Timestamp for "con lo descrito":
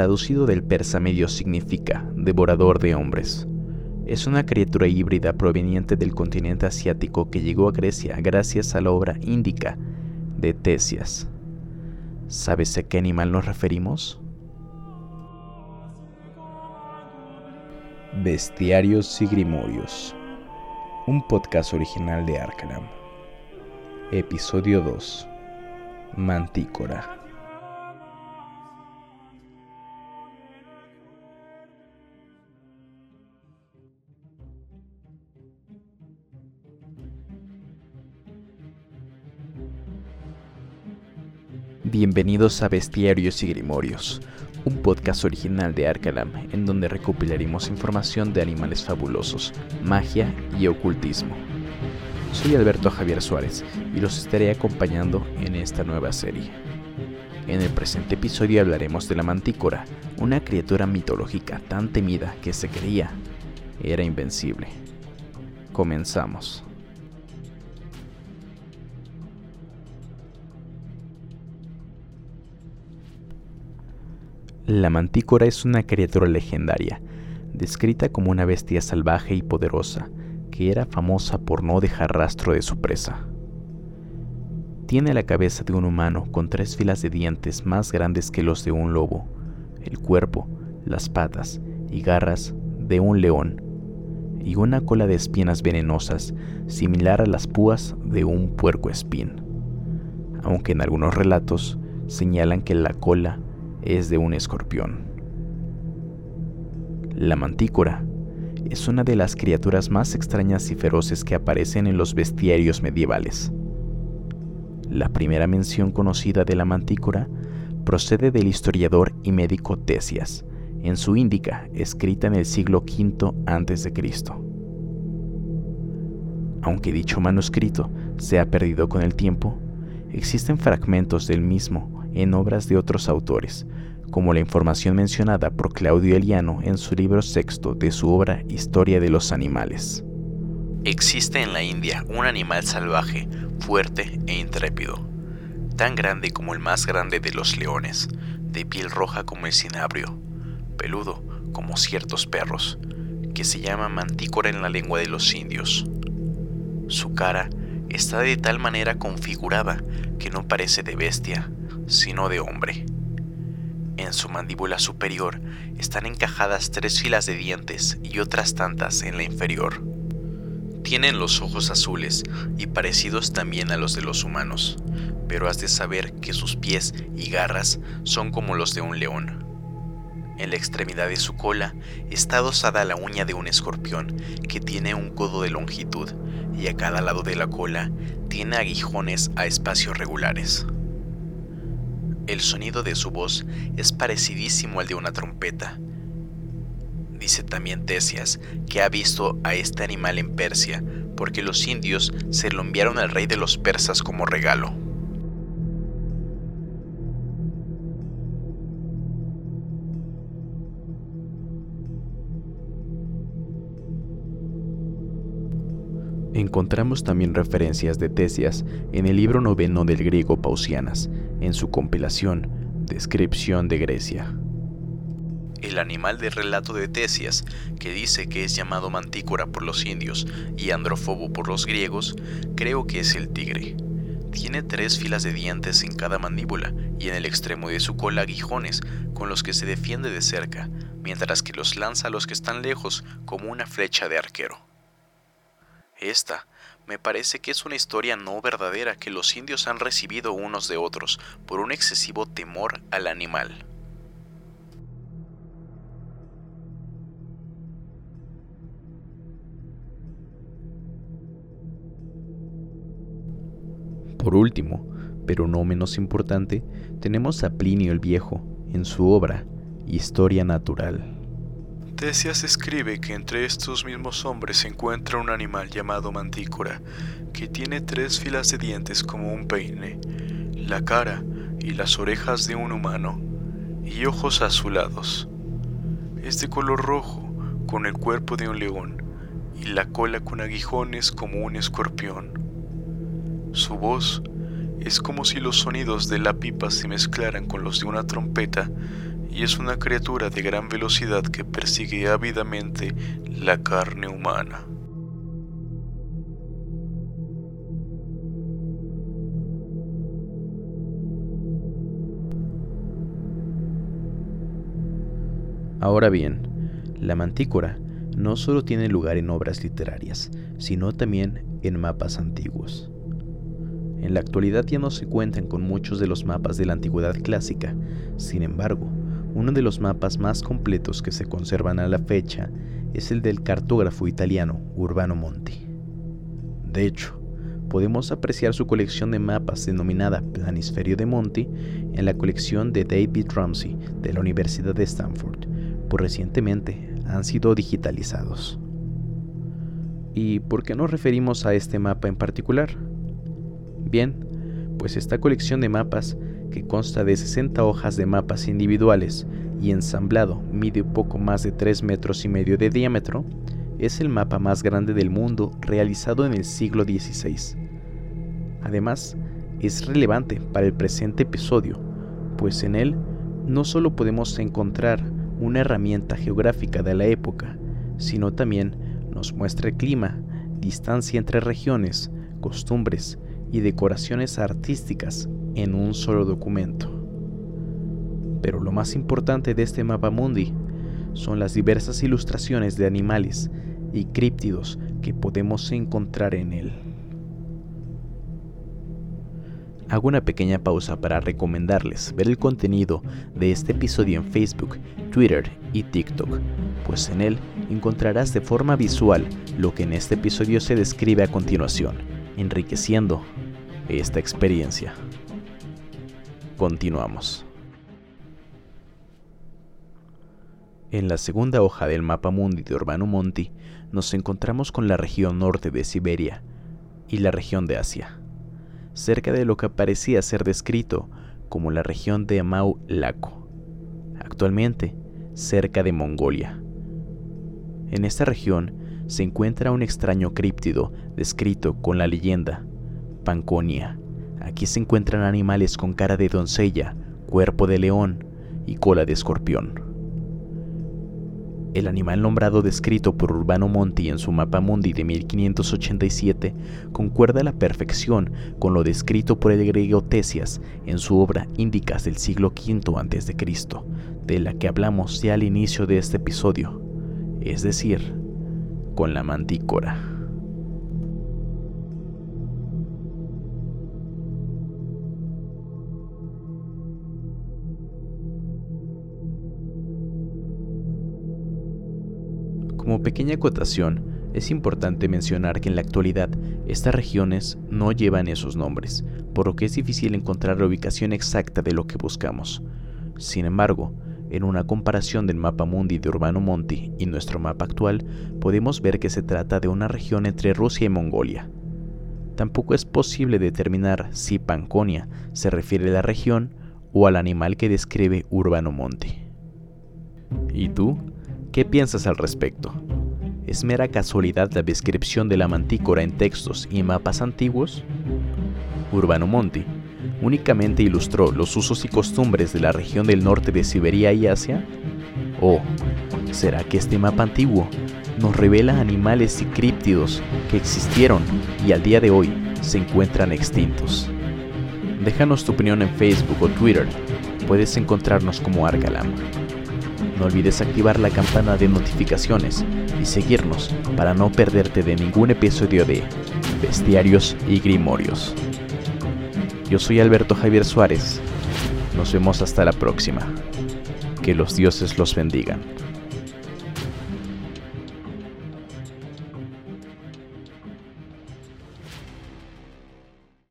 458.58-459.38